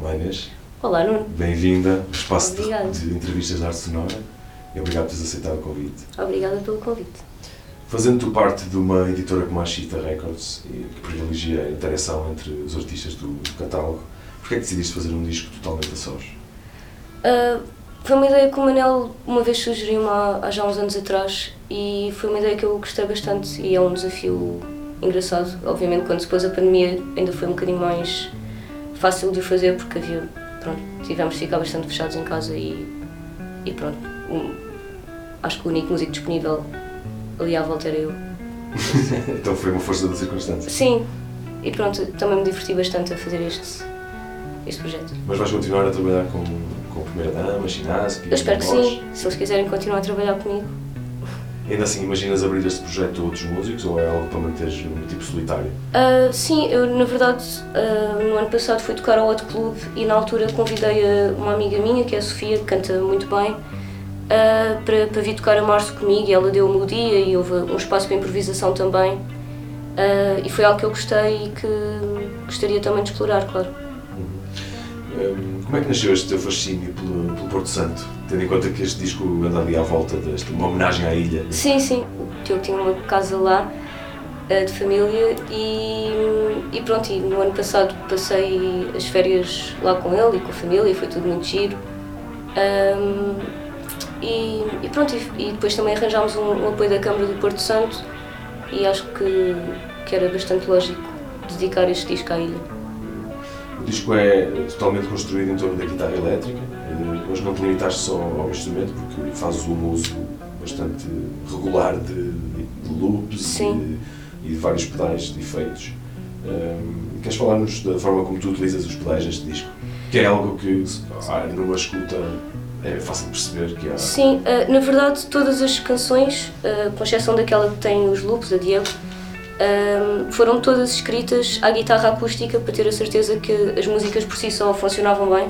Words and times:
Olá 0.00 0.14
Inês, 0.14 0.50
Olá, 0.82 1.04
Nuno. 1.04 1.24
bem-vinda 1.28 2.02
ao 2.06 2.10
espaço 2.10 2.54
de, 2.54 2.60
Obrigada. 2.62 2.88
de 2.90 3.10
entrevistas 3.10 3.58
de 3.58 3.66
arte 3.66 3.76
sonora 3.76 4.18
e 4.74 4.80
obrigado 4.80 5.04
por 5.04 5.10
teres 5.10 5.28
aceitado 5.28 5.58
o 5.58 5.62
convite. 5.62 6.04
Obrigada 6.18 6.56
pelo 6.56 6.78
convite. 6.78 7.20
Fazendo 7.88 8.18
tu 8.18 8.30
parte 8.30 8.64
de 8.64 8.76
uma 8.76 9.08
editora 9.10 9.44
como 9.44 9.60
a 9.60 9.66
Chita 9.66 10.00
Records 10.00 10.62
e 10.66 10.84
que 10.94 11.00
privilegia 11.02 11.64
a 11.64 11.70
interação 11.70 12.30
entre 12.30 12.50
os 12.50 12.76
artistas 12.76 13.14
do, 13.14 13.28
do 13.28 13.52
catálogo, 13.58 14.00
porquê 14.40 14.54
é 14.54 14.56
que 14.58 14.62
decidiste 14.62 14.94
fazer 14.94 15.10
um 15.10 15.22
disco 15.22 15.50
totalmente 15.56 15.92
a 15.92 15.96
sós? 15.96 16.22
Ah, 17.24 17.60
foi 18.04 18.16
uma 18.16 18.26
ideia 18.26 18.48
que 18.48 18.58
o 18.58 18.62
Manel 18.64 19.14
uma 19.26 19.42
vez 19.42 19.58
sugeriu-me 19.58 20.08
há, 20.08 20.38
há 20.42 20.50
já 20.50 20.64
uns 20.64 20.78
anos 20.78 20.96
atrás 20.96 21.52
e 21.68 22.10
foi 22.16 22.30
uma 22.30 22.38
ideia 22.38 22.56
que 22.56 22.64
eu 22.64 22.78
gostei 22.78 23.04
bastante 23.04 23.60
e 23.60 23.74
é 23.74 23.80
um 23.80 23.92
desafio 23.92 24.60
engraçado. 25.02 25.58
Obviamente, 25.66 26.06
quando 26.06 26.20
se 26.20 26.26
pôs 26.26 26.44
a 26.44 26.48
pandemia, 26.48 27.02
ainda 27.16 27.32
foi 27.32 27.48
um 27.48 27.52
bocadinho 27.52 27.78
mais 27.78 28.30
fácil 29.00 29.32
de 29.32 29.40
o 29.40 29.42
fazer 29.42 29.76
porque 29.76 29.98
havia, 29.98 30.28
pronto, 30.62 30.80
tivemos 31.04 31.34
de 31.34 31.40
ficar 31.40 31.58
bastante 31.58 31.88
fechados 31.88 32.16
em 32.16 32.22
casa 32.22 32.54
e, 32.56 32.86
e 33.64 33.72
pronto. 33.72 33.96
um- 34.30 34.54
acho 35.42 35.60
que 35.60 35.66
o 35.68 35.70
único 35.70 35.90
músico 35.92 36.12
disponível 36.12 36.62
ali 37.38 37.56
à 37.56 37.62
volta 37.62 37.88
era 37.88 37.96
eu. 37.96 38.12
então 39.28 39.56
foi 39.56 39.72
uma 39.72 39.80
força 39.80 40.06
da 40.06 40.14
circunstância. 40.14 40.70
Sim, 40.70 41.04
e 41.62 41.70
pronto, 41.70 42.04
também 42.12 42.36
me 42.38 42.44
diverti 42.44 42.74
bastante 42.74 43.12
a 43.14 43.16
fazer 43.16 43.40
este, 43.40 43.82
este 44.66 44.80
projeto. 44.82 45.12
Mas 45.26 45.38
vais 45.38 45.50
continuar 45.50 45.86
a 45.86 45.90
trabalhar 45.90 46.24
com, 46.26 46.44
com 46.94 47.00
a 47.00 47.04
Primeira-Dama, 47.04 47.66
Chinaski, 47.66 48.28
Eu 48.28 48.34
espero 48.34 48.58
que 48.58 48.64
sim, 48.66 49.02
se 49.14 49.24
eles 49.24 49.36
quiserem 49.36 49.68
continuar 49.68 49.98
a 49.98 50.02
trabalhar 50.02 50.34
comigo. 50.34 50.66
Ainda 51.70 51.84
assim, 51.84 52.02
imaginas 52.02 52.42
abrir 52.42 52.66
este 52.66 52.80
projeto 52.80 53.20
a 53.20 53.24
outros 53.24 53.44
músicos 53.44 53.84
ou 53.84 54.00
é 54.00 54.08
algo 54.08 54.26
para 54.26 54.40
manteres 54.40 54.84
no 54.84 55.06
tipo 55.06 55.22
solitário? 55.22 55.70
Ah, 55.94 56.28
sim, 56.32 56.66
eu 56.66 56.84
na 56.86 57.04
verdade 57.04 57.44
ah, 57.74 58.18
no 58.20 58.36
ano 58.36 58.50
passado 58.50 58.80
fui 58.80 58.94
tocar 58.96 59.18
ao 59.18 59.28
Hot 59.28 59.44
Club 59.44 59.76
e 59.94 60.04
na 60.04 60.14
altura 60.14 60.50
convidei 60.52 61.04
a 61.04 61.32
uma 61.38 61.54
amiga 61.54 61.78
minha, 61.78 62.04
que 62.04 62.16
é 62.16 62.18
a 62.18 62.22
Sofia, 62.22 62.58
que 62.58 62.64
canta 62.64 62.94
muito 62.94 63.26
bem, 63.28 63.54
ah, 64.28 64.80
para, 64.84 65.06
para 65.06 65.22
vir 65.22 65.34
tocar 65.34 65.56
a 65.58 65.62
março 65.62 65.94
comigo 65.94 66.28
e 66.28 66.32
ela 66.32 66.50
deu-me 66.50 66.82
o 66.82 66.84
dia 66.84 67.20
e 67.20 67.36
houve 67.36 67.52
um 67.52 67.76
espaço 67.76 68.08
para 68.08 68.16
improvisação 68.16 68.72
também. 68.72 69.20
Ah, 69.96 70.40
e 70.44 70.50
foi 70.50 70.64
algo 70.64 70.76
que 70.76 70.86
eu 70.86 70.90
gostei 70.90 71.44
e 71.44 71.48
que 71.50 71.68
gostaria 72.46 72.80
também 72.80 73.04
de 73.04 73.12
explorar, 73.12 73.46
claro. 73.46 73.68
Hum, 75.20 75.60
Como 75.64 75.76
é 75.76 75.80
que 75.80 75.88
nasceu 75.88 76.12
este 76.12 76.28
teu 76.28 76.38
fascínio 76.38 76.92
pelo, 76.94 77.34
pelo 77.34 77.48
Porto 77.48 77.68
Santo, 77.68 78.04
tendo 78.28 78.42
em 78.42 78.48
conta 78.48 78.68
que 78.70 78.82
este 78.82 79.00
disco 79.00 79.24
anda 79.44 79.60
ali 79.60 79.76
à 79.76 79.82
volta 79.82 80.16
desta, 80.16 80.50
uma 80.52 80.66
homenagem 80.68 81.06
à 81.06 81.14
ilha? 81.14 81.44
Sim, 81.50 81.78
sim. 81.78 82.04
Tiago 82.44 82.62
tinha 82.62 82.76
uma 82.80 82.94
casa 83.02 83.36
lá, 83.36 83.70
eh, 84.48 84.64
de 84.64 84.72
família, 84.72 85.36
e, 85.50 86.10
e 86.72 86.80
pronto, 86.84 87.10
e 87.12 87.18
no 87.20 87.40
ano 87.40 87.52
passado 87.52 87.94
passei 88.08 88.88
as 88.96 89.04
férias 89.04 89.74
lá 89.82 89.94
com 89.96 90.12
ele 90.14 90.38
e 90.38 90.40
com 90.40 90.48
a 90.48 90.54
família, 90.54 90.90
e 90.90 90.94
foi 90.94 91.08
tudo 91.08 91.28
muito 91.28 91.44
giro. 91.44 91.76
Ahm, 92.56 93.36
e, 94.22 94.64
e 94.82 94.88
pronto, 94.90 95.14
e, 95.14 95.48
e 95.48 95.52
depois 95.52 95.74
também 95.76 95.94
arranjámos 95.94 96.34
um, 96.36 96.64
um 96.64 96.68
apoio 96.68 96.90
da 96.90 96.98
Câmara 96.98 97.26
do 97.26 97.38
Porto 97.40 97.58
Santo, 97.60 98.02
e 98.72 98.86
acho 98.86 99.04
que, 99.08 99.54
que 100.06 100.16
era 100.16 100.28
bastante 100.28 100.66
lógico 100.68 101.00
dedicar 101.50 101.88
este 101.90 102.06
disco 102.06 102.32
à 102.32 102.38
ilha. 102.38 102.79
O 103.90 103.92
disco 103.92 104.14
é 104.14 104.46
totalmente 104.68 105.08
construído 105.08 105.50
em 105.50 105.56
torno 105.56 105.74
da 105.74 105.84
guitarra 105.84 106.14
elétrica, 106.14 106.60
eh, 106.60 107.24
mas 107.28 107.40
não 107.40 107.52
te 107.52 107.60
limitaste 107.60 108.02
só 108.02 108.22
ao 108.22 108.48
instrumento, 108.48 108.92
porque 108.92 109.32
fazes 109.32 109.66
um 109.66 109.90
uso 109.90 110.14
bastante 110.60 111.08
regular 111.50 111.96
de, 111.96 112.30
de 112.30 113.00
loops 113.00 113.58
e 113.58 113.98
e 114.44 114.48
de 114.50 114.54
vários 114.54 114.84
pedais 114.84 115.34
de 115.34 115.40
efeitos. 115.40 115.92
Hum, 116.46 117.18
queres 117.20 117.36
falar-nos 117.36 117.82
da 117.82 117.98
forma 117.98 118.22
como 118.24 118.38
tu 118.38 118.50
utilizas 118.50 118.86
os 118.86 118.94
pedais 118.94 119.26
neste 119.26 119.44
disco? 119.44 119.68
Que 120.12 120.20
é 120.20 120.26
algo 120.26 120.56
que, 120.56 120.84
ah, 121.28 121.48
numa 121.52 121.74
escuta, 121.74 122.16
é 122.84 123.00
fácil 123.00 123.26
de 123.26 123.32
perceber 123.32 123.74
que 123.74 123.88
há. 123.90 123.98
Sim, 123.98 124.40
eh, 124.44 124.70
na 124.70 124.78
verdade 124.78 125.26
todas 125.26 125.60
as 125.60 125.80
canções, 125.80 126.52
eh, 126.62 126.92
com 126.96 127.02
exceção 127.02 127.34
daquela 127.34 127.68
que 127.68 127.78
tem 127.78 128.08
os 128.08 128.22
loops, 128.22 128.52
a 128.52 128.56
Diego, 128.56 128.86
eh, 129.60 130.24
foram 130.30 130.60
todas 130.60 130.90
escritas 130.94 131.58
à 131.62 131.70
guitarra 131.70 132.08
acústica 132.08 132.58
para 132.58 132.72
ter 132.72 132.88
a 132.88 132.92
certeza 132.92 133.36
que 133.36 133.52
as 133.78 133.86
músicas 133.86 134.24
por 134.24 134.36
si 134.36 134.50
só 134.50 134.72
funcionavam 134.74 135.28
bem. 135.30 135.46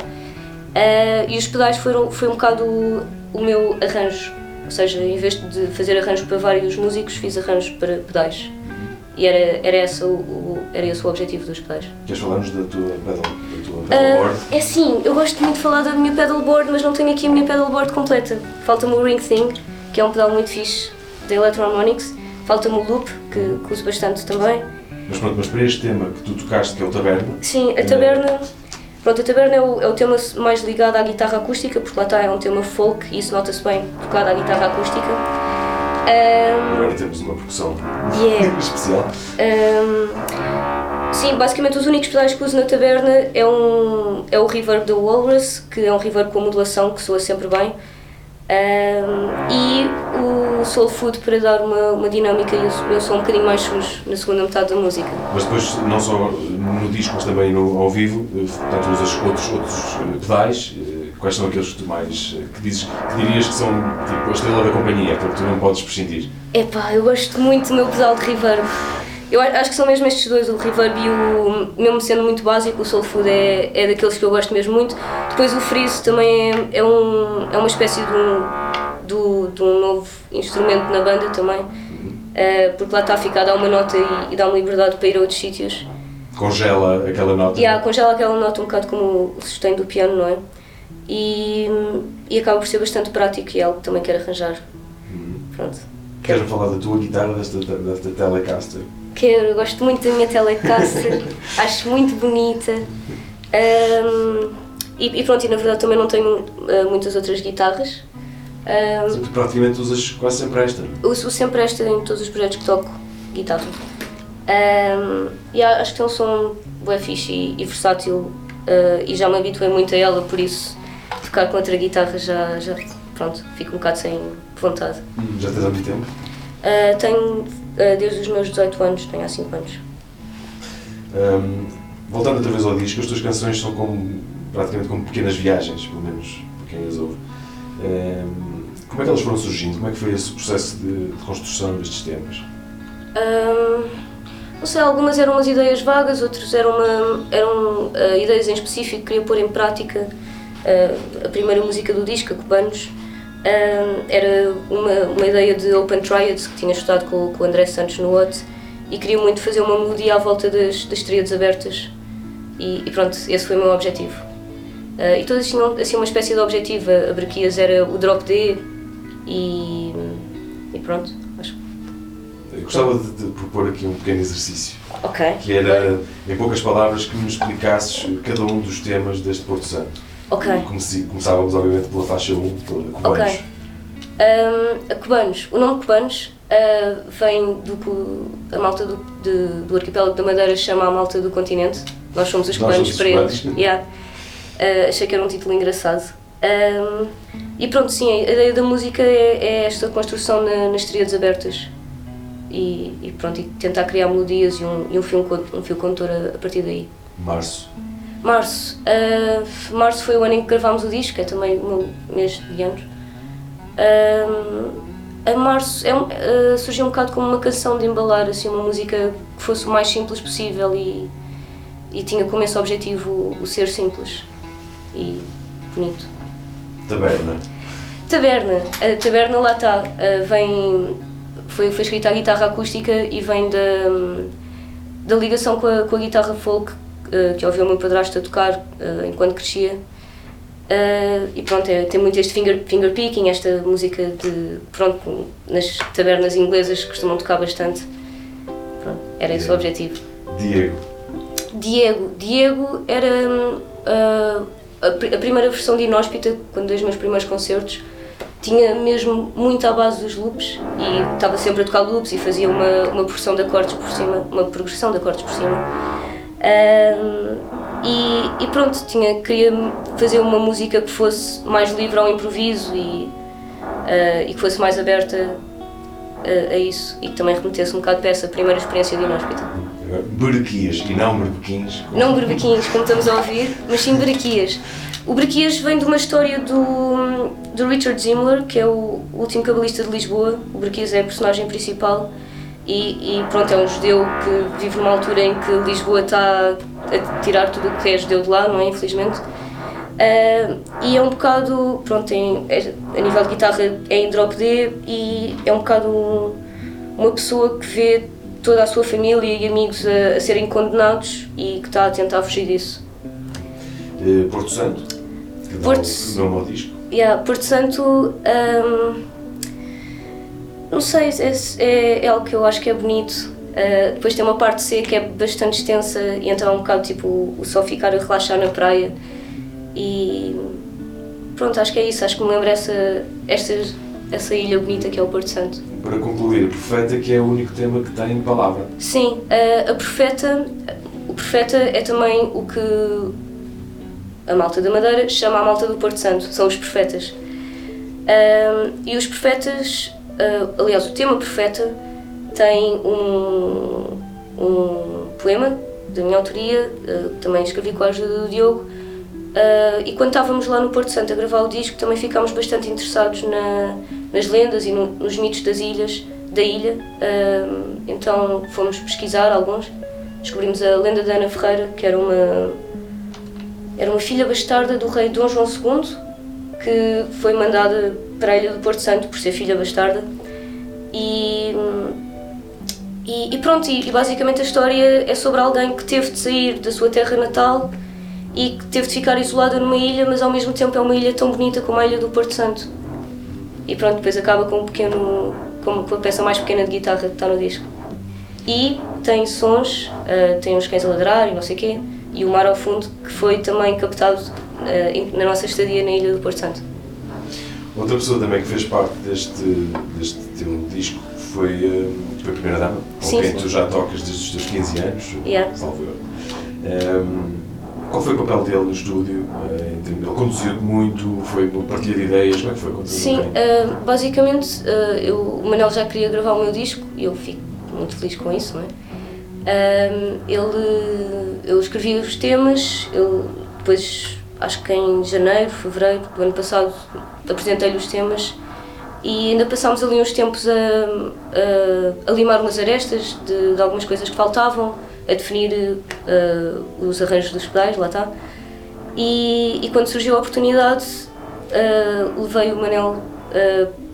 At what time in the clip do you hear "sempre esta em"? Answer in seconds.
111.31-112.01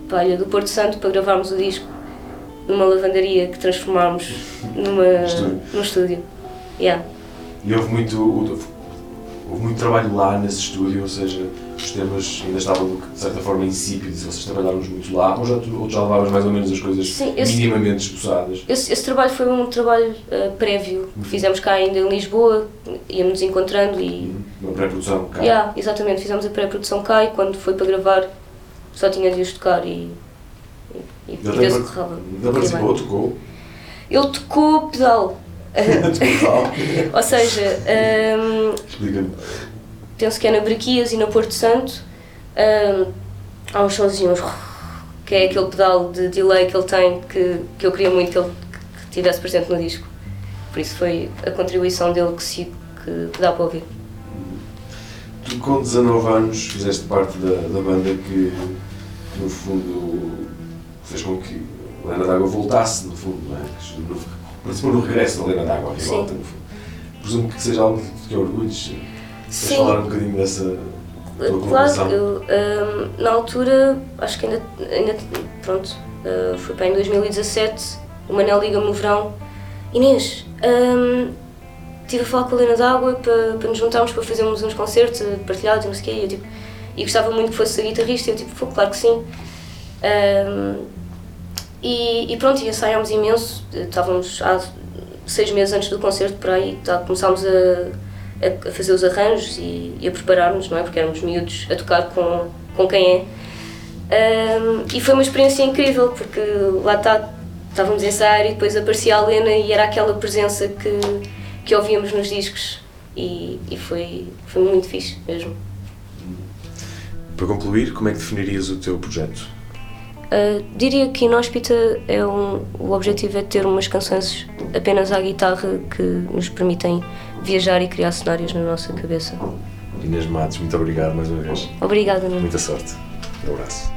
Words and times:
para 0.09 0.19
a 0.19 0.25
Ilha 0.25 0.37
do 0.37 0.45
Porto 0.45 0.67
Santo 0.67 0.97
para 0.97 1.09
gravarmos 1.09 1.51
o 1.51 1.57
disco 1.57 1.85
numa 2.67 2.85
lavandaria 2.85 3.47
que 3.47 3.57
transformámos 3.57 4.33
numa, 4.75 5.23
Estúdio. 5.23 5.61
num 5.73 5.81
estúdio. 5.81 6.23
Yeah. 6.79 7.05
E 7.63 7.73
houve 7.73 7.93
muito. 7.93 8.76
Houve 9.49 9.63
muito 9.63 9.79
trabalho 9.79 10.15
lá 10.15 10.37
nesse 10.37 10.59
estúdio, 10.59 11.01
ou 11.01 11.07
seja, 11.07 11.45
os 11.77 11.91
temas 11.91 12.43
ainda 12.45 12.57
estavam 12.57 12.95
de 13.13 13.19
certa 13.19 13.39
forma 13.41 13.65
insípidos, 13.65 14.23
vocês 14.23 14.45
trabalharam 14.45 14.77
muito 14.77 15.15
lá, 15.15 15.37
ou 15.37 15.45
já, 15.45 15.57
tu, 15.59 15.81
ou 15.81 15.89
já 15.89 16.01
levavas 16.01 16.31
mais 16.31 16.45
ou 16.45 16.51
menos 16.51 16.71
as 16.71 16.79
coisas 16.79 17.07
Sim, 17.13 17.33
esse- 17.37 17.55
minimamente 17.55 18.05
esboçadas? 18.07 18.63
Esse, 18.67 18.91
esse 18.91 19.03
trabalho 19.05 19.29
foi 19.29 19.47
um 19.49 19.65
trabalho 19.67 20.15
eh, 20.31 20.49
prévio 20.57 21.09
que 21.21 21.27
fizemos 21.27 21.59
cá 21.59 21.73
ainda 21.73 21.99
em 21.99 22.09
Lisboa, 22.09 22.67
íamos 23.09 23.41
encontrando 23.41 23.99
e. 24.01 24.35
Uma 24.61 24.71
pré-produção, 24.73 25.25
cá. 25.29 25.41
Yeah, 25.41 25.73
exatamente, 25.77 26.21
fizemos 26.21 26.45
a 26.45 26.49
pré-produção 26.49 27.03
cá 27.03 27.23
e 27.23 27.27
quando 27.31 27.55
foi 27.55 27.73
para 27.75 27.85
gravar 27.85 28.27
só 28.93 29.09
tinha 29.09 29.31
de 29.31 29.41
os 29.41 29.53
tocar 29.53 29.85
e. 29.85 30.11
e, 31.27 31.33
e, 31.33 31.35
vê-se 31.41 31.79
par- 31.79 31.87
corrava. 31.93 32.19
Ele 32.41 32.51
participou, 32.51 32.93
tocou, 32.95 33.37
Ele 34.09 34.27
tocou 34.29 34.87
pedal. 34.89 35.37
Ou 37.13 37.23
seja, 37.23 37.79
explica-me. 38.87 39.29
penso 40.17 40.39
que 40.39 40.47
é 40.47 40.51
na 40.51 40.59
Brequias 40.59 41.13
e 41.13 41.17
na 41.17 41.27
Porto 41.27 41.53
Santo. 41.53 42.01
hum, 42.55 43.11
há 43.73 43.83
uns 43.83 43.93
sonzinhos 43.93 44.39
que 45.25 45.35
é 45.35 45.45
aquele 45.45 45.67
pedal 45.67 46.11
de 46.11 46.29
delay 46.29 46.67
que 46.67 46.77
ele 46.77 46.85
tem 46.85 47.21
que, 47.21 47.61
que 47.77 47.85
eu 47.85 47.91
queria 47.91 48.09
muito 48.09 48.31
que 48.31 48.37
ele 48.39 48.47
que 48.47 49.11
tivesse 49.11 49.39
presente 49.41 49.69
no 49.69 49.77
disco. 49.77 50.07
Por 50.71 50.79
isso 50.79 50.95
foi 50.95 51.29
a 51.45 51.51
contribuição 51.51 52.13
dele 52.13 52.33
que, 52.35 52.43
se, 52.43 52.65
que, 53.03 53.29
que 53.33 53.41
dá 53.41 53.51
para 53.51 53.65
ouvir. 53.65 53.83
Tu 55.43 55.57
com 55.57 55.81
19 55.81 56.27
anos 56.27 56.67
fizeste 56.67 57.05
parte 57.05 57.37
da, 57.39 57.55
da 57.67 57.81
banda 57.81 58.13
que, 58.13 58.53
no 59.37 59.49
fundo, 59.49 60.47
fez 61.03 61.21
com 61.21 61.37
que 61.37 61.61
Lena 62.05 62.25
d'Água 62.25 62.47
voltasse, 62.47 63.07
no 63.07 63.15
fundo, 63.15 63.49
não 63.49 63.57
é? 63.57 64.36
No- 64.67 64.73
Participou 64.73 64.93
no 64.93 65.01
regresso 65.01 65.39
da 65.41 65.47
Lena 65.47 65.65
d'Água, 65.65 65.93
a 65.95 65.99
Sim. 65.99 66.09
volta, 66.09 66.33
no 66.33 66.43
fundo. 66.43 66.61
Presumo 67.21 67.49
que 67.49 67.61
seja 67.61 67.81
algo 67.81 68.01
de 68.01 68.27
que 68.27 68.35
orgulhos. 68.35 68.91
Queres 69.43 69.73
falar 69.75 69.99
um 69.99 70.03
bocadinho 70.03 70.35
dessa 70.37 70.77
tua 71.37 71.67
Claro, 71.67 72.11
eu, 72.11 72.41
hum, 72.41 73.09
na 73.17 73.31
altura, 73.31 73.97
acho 74.17 74.39
que 74.39 74.45
ainda, 74.45 74.61
ainda 74.91 75.15
pronto, 75.61 75.87
uh, 76.25 76.57
foi 76.57 76.75
para 76.75 76.87
em 76.87 76.93
2017, 76.93 77.97
o 78.27 78.33
Manel 78.33 78.59
liga-me 78.59 78.85
no 78.85 78.93
verão, 78.93 79.33
Inês, 79.93 80.45
hum, 80.65 81.29
estive 82.03 82.23
a 82.23 82.25
falar 82.25 82.43
com 82.49 82.55
a 82.55 82.61
Helena 82.61 82.75
d'Água 82.77 83.13
para, 83.15 83.53
para 83.59 83.69
nos 83.69 83.77
juntarmos 83.77 84.11
para 84.11 84.23
fazermos 84.23 84.63
uns 84.63 84.73
concertos 84.73 85.21
eh, 85.21 85.37
partilhados 85.45 85.85
e 85.85 85.87
não 85.87 85.93
sei 85.95 86.01
o 86.01 86.05
quê, 86.05 86.11
e 86.11 86.21
eu, 86.23 86.27
tipo, 86.27 86.47
e 86.97 87.03
gostava 87.03 87.31
muito 87.31 87.51
que 87.51 87.57
fosse 87.57 87.79
a 87.79 87.83
guitarrista, 87.83 88.29
e 88.31 88.33
eu 88.33 88.37
tipo, 88.37 88.51
"Pô, 88.55 88.67
claro 88.67 88.89
que 88.89 88.97
sim. 88.97 89.23
Hum, 90.03 90.75
e, 91.81 92.33
e 92.33 92.37
pronto, 92.37 92.61
e 92.61 92.67
ensaiámos 92.67 93.09
imenso, 93.11 93.63
estávamos 93.73 94.41
há 94.41 94.59
seis 95.25 95.51
meses 95.51 95.73
antes 95.73 95.89
do 95.89 95.99
concerto 95.99 96.37
por 96.37 96.49
aí, 96.49 96.79
tá, 96.83 96.97
começámos 96.99 97.45
a, 97.45 98.67
a, 98.67 98.71
fazer 98.71 98.93
os 98.93 99.03
arranjos 99.03 99.57
e, 99.57 99.95
e 99.99 100.07
a 100.07 100.11
preparar-nos, 100.11 100.69
não 100.69 100.77
é? 100.77 100.83
Porque 100.83 100.99
éramos 100.99 101.21
miúdos 101.21 101.67
a 101.69 101.75
tocar 101.75 102.09
com, 102.09 102.49
com 102.75 102.87
quem 102.87 103.27
é. 104.09 104.59
Hum, 104.59 104.85
e 104.93 105.01
foi 105.01 105.13
uma 105.13 105.23
experiência 105.23 105.63
incrível, 105.63 106.09
porque 106.09 106.39
lá 106.83 106.95
está, 106.95 107.29
estávamos 107.69 108.01
a 108.03 108.07
ensaiar 108.07 108.45
e 108.45 108.49
depois 108.53 108.75
aparecia 108.75 109.17
a 109.17 109.25
Lena 109.25 109.51
e 109.51 109.71
era 109.71 109.83
aquela 109.83 110.13
presença 110.13 110.67
que, 110.67 110.99
que 111.65 111.75
ouvíamos 111.75 112.13
nos 112.13 112.29
discos 112.29 112.79
e, 113.15 113.59
e 113.69 113.77
foi, 113.77 114.27
foi 114.47 114.63
muito 114.63 114.87
fixe 114.87 115.17
mesmo. 115.27 115.55
Para 117.35 117.45
concluir, 117.45 117.93
como 117.93 118.09
é 118.09 118.13
que 118.13 118.17
definirias 118.17 118.69
o 118.69 118.77
teu 118.77 118.97
projeto? 118.97 119.56
Uh, 120.27 120.63
diria 120.75 121.09
que 121.09 121.25
Inóspita 121.25 121.73
é 122.07 122.25
um, 122.25 122.65
o 122.77 122.91
objetivo 122.91 123.37
é 123.37 123.43
ter 123.43 123.65
umas 123.65 123.87
canções 123.87 124.45
apenas 124.75 125.11
à 125.11 125.21
guitarra 125.21 125.79
que 125.95 126.01
nos 126.01 126.49
permitem 126.49 127.01
viajar 127.41 127.81
e 127.81 127.87
criar 127.87 128.11
cenários 128.11 128.53
na 128.53 128.61
nossa 128.61 128.91
cabeça. 128.93 129.37
Inês 130.03 130.25
Matos, 130.25 130.57
muito 130.57 130.75
obrigado 130.75 131.15
mais 131.15 131.29
uma 131.29 131.41
vez. 131.41 131.69
Obrigada, 131.79 132.27
Nuno. 132.27 132.41
Muita 132.41 132.59
sorte. 132.59 132.93
Um 133.47 133.53
abraço. 133.53 133.96